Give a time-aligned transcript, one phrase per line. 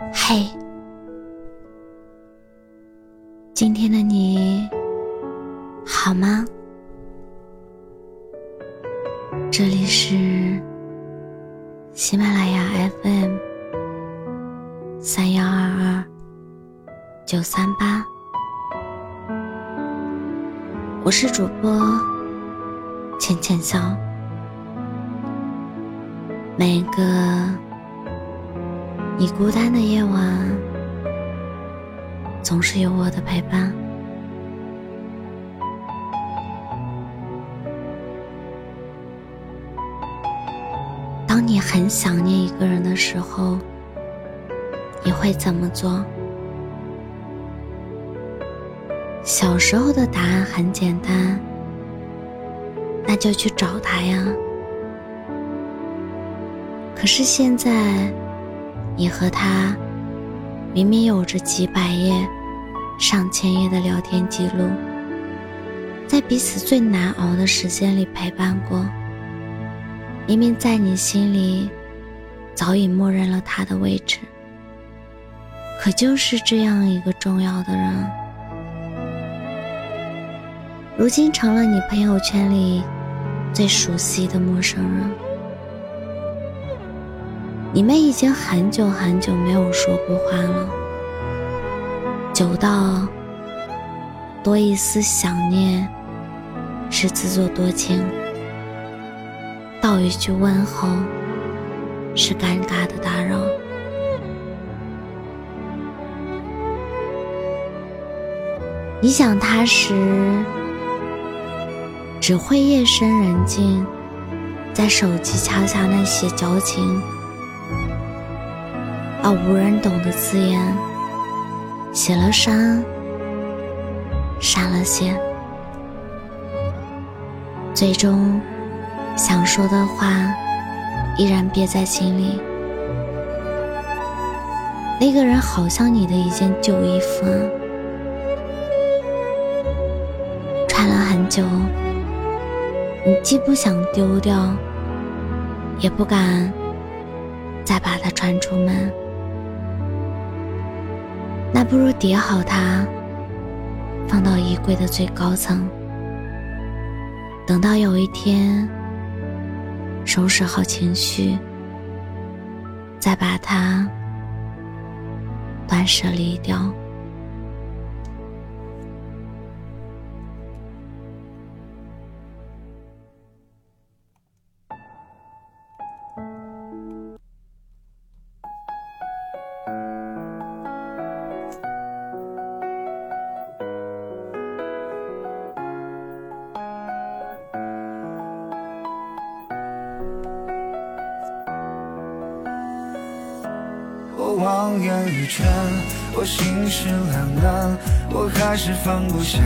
[0.00, 0.46] 嘿，
[3.52, 4.68] 今天的你
[5.84, 6.44] 好吗？
[9.50, 10.62] 这里是
[11.94, 12.62] 喜马拉雅
[13.02, 13.36] FM
[15.00, 16.04] 三幺二二
[17.26, 18.06] 九三八，
[21.02, 21.72] 我是主播
[23.18, 23.80] 浅浅笑。
[26.56, 27.02] 每个
[29.20, 30.48] 你孤单的夜晚，
[32.40, 33.72] 总是有我的陪伴。
[41.26, 43.58] 当你很想念一个人的时候，
[45.02, 46.04] 你会怎么做？
[49.24, 51.40] 小时候的答案很简单，
[53.04, 54.24] 那就去找他呀。
[56.94, 58.12] 可是现在，
[58.98, 59.76] 你和他
[60.74, 62.12] 明明有着几百页、
[62.98, 64.68] 上千页的聊天记录，
[66.08, 68.84] 在彼此最难熬的时间里陪伴过。
[70.26, 71.70] 明明在你心里
[72.54, 74.18] 早已默认了他的位置，
[75.80, 78.10] 可就是这样一个重要的人，
[80.98, 82.82] 如今成了你朋友圈里
[83.52, 85.27] 最熟悉的陌生人。
[87.70, 90.68] 你们已经很久很久没有说过话了，
[92.32, 93.06] 久到
[94.42, 95.86] 多一丝想念
[96.90, 98.02] 是自作多情。
[99.82, 100.88] 道一句问候，
[102.16, 103.38] 是尴尬的打扰。
[109.00, 109.94] 你想他时，
[112.18, 113.86] 只会夜深人静，
[114.72, 117.00] 在手机敲下那些矫情
[119.28, 120.58] 而无人懂的字眼，
[121.92, 122.82] 写了删，
[124.40, 125.14] 删了写，
[127.74, 128.40] 最终。
[129.16, 130.12] 想说的话
[131.18, 132.40] 依然憋在心里。
[134.98, 137.26] 那个人好像你的一件旧衣服，
[140.68, 141.42] 穿了很久，
[143.04, 144.54] 你既不想丢掉，
[145.80, 146.50] 也不敢
[147.62, 148.90] 再把它穿出门。
[151.52, 152.86] 那不如叠好它，
[154.06, 155.68] 放到衣柜的最高层，
[157.46, 158.68] 等到有一天。
[160.04, 161.36] 收拾好情绪，
[162.98, 163.86] 再把它
[165.66, 166.72] 断舍离掉。
[194.28, 195.48] 我望眼欲穿，
[196.14, 197.74] 我心事两难，
[198.12, 199.38] 我还是放不下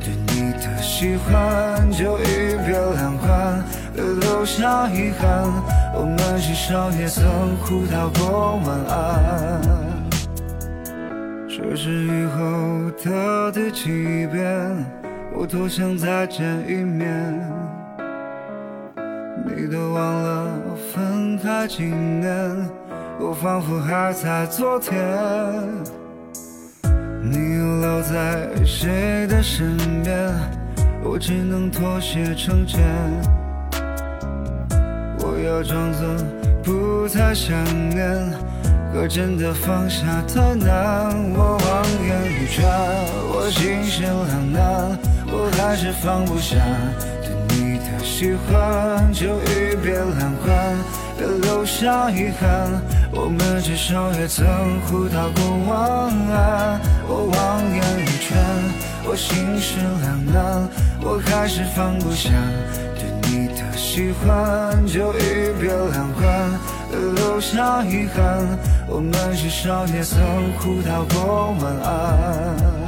[0.00, 3.62] 对你的喜欢，就一别两宽，
[3.94, 5.44] 留下遗憾。
[5.94, 7.22] 我们至少也曾
[7.58, 9.60] 互道过晚安，
[11.46, 14.42] 这是以后的第几遍，
[15.36, 17.06] 我多想再见一面，
[19.44, 20.48] 你都忘了
[20.94, 22.83] 分开几年。
[23.34, 24.96] 仿佛还在昨天，
[27.20, 27.36] 你
[27.80, 30.30] 留在谁的身边？
[31.02, 32.80] 我只能妥协成全。
[35.18, 36.08] 我要装作
[36.62, 37.52] 不太想
[37.90, 38.32] 念，
[38.92, 41.12] 可真的放下太难。
[41.34, 42.64] 我望眼欲穿，
[43.32, 44.96] 我心事两难，
[45.26, 46.56] 我还是放不下
[47.22, 50.76] 对你的喜欢，就一别两宽，
[51.42, 52.82] 留下遗憾。
[53.12, 54.44] 我们至少也曾
[54.82, 55.76] 互道过晚
[56.30, 56.80] 安。
[57.06, 58.34] 我望眼欲穿，
[59.06, 60.68] 我心事两难，
[61.00, 62.30] 我还是放不下
[62.94, 66.24] 对你的喜欢，就一别两宽，
[67.14, 68.58] 留下遗憾。
[68.88, 70.20] 我们至少也曾
[70.58, 72.83] 互道过晚安。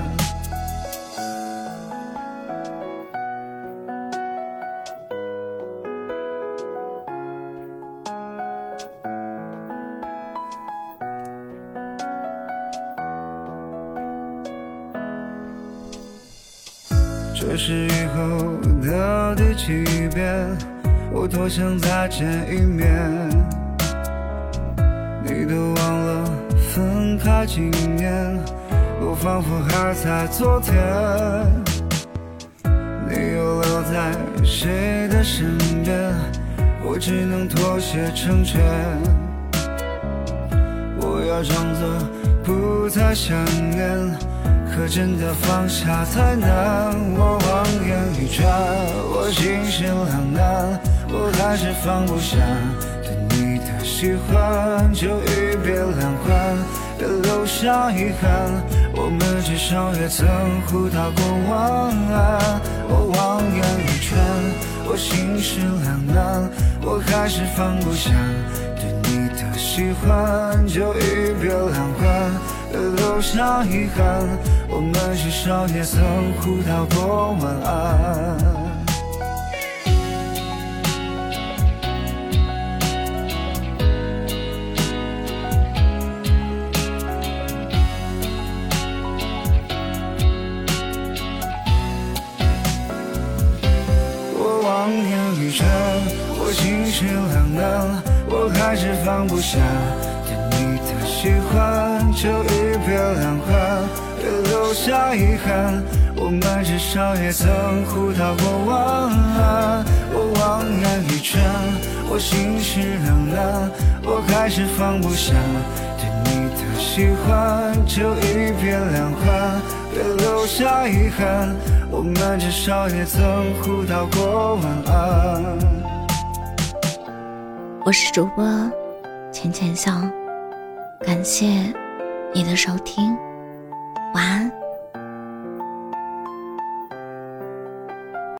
[17.38, 20.48] 这是以后的第几遍，
[21.12, 22.88] 我多想再见一面，
[25.22, 26.24] 你都忘了
[26.56, 28.40] 分开几年，
[29.02, 30.74] 我仿佛还在昨天。
[33.06, 34.12] 你又留在
[34.42, 36.14] 谁的身边？
[36.86, 38.62] 我只能妥协成全。
[40.98, 41.86] 我要装作
[42.42, 43.36] 不再想
[43.70, 43.90] 念，
[44.76, 46.94] 可真的放下太难。
[47.16, 48.46] 我望眼欲穿，
[49.08, 50.78] 我心事两难，
[51.08, 52.36] 我还是放不下
[53.02, 53.82] 对你的。
[53.82, 56.58] 喜欢就一别两宽，
[56.98, 58.52] 别留下遗憾。
[58.94, 60.28] 我们至少也曾
[60.66, 61.56] 互道过晚
[62.12, 62.60] 安。
[62.88, 64.20] 我望眼欲穿，
[64.86, 66.50] 我心事两难，
[66.82, 68.10] 我还是放不下
[68.76, 72.30] 对你的喜欢就一别两宽，
[72.96, 74.26] 留下遗憾。
[74.68, 76.00] 我们至少也曾
[76.40, 78.36] 互道过晚安。
[96.38, 99.58] 我心事两难，我还是放不下
[100.24, 102.28] 对你的喜欢，就
[102.86, 103.82] 一别两宽，
[104.22, 105.82] 别留下遗憾。
[106.14, 109.84] 我们至少也曾互道过晚安。
[110.12, 111.42] 我望眼欲穿，
[112.08, 113.68] 我心事两难，
[114.04, 115.34] 我还是放不下
[115.98, 119.60] 对你的喜欢，就一别两宽，
[119.92, 121.56] 别留下遗憾。
[121.90, 123.20] 我们至少也曾
[123.64, 125.42] 互道过晚安。
[127.84, 128.44] 我是主播
[129.32, 129.90] 浅浅笑，
[131.04, 131.46] 感谢
[132.36, 133.16] 你的收听，
[134.12, 134.65] 晚安。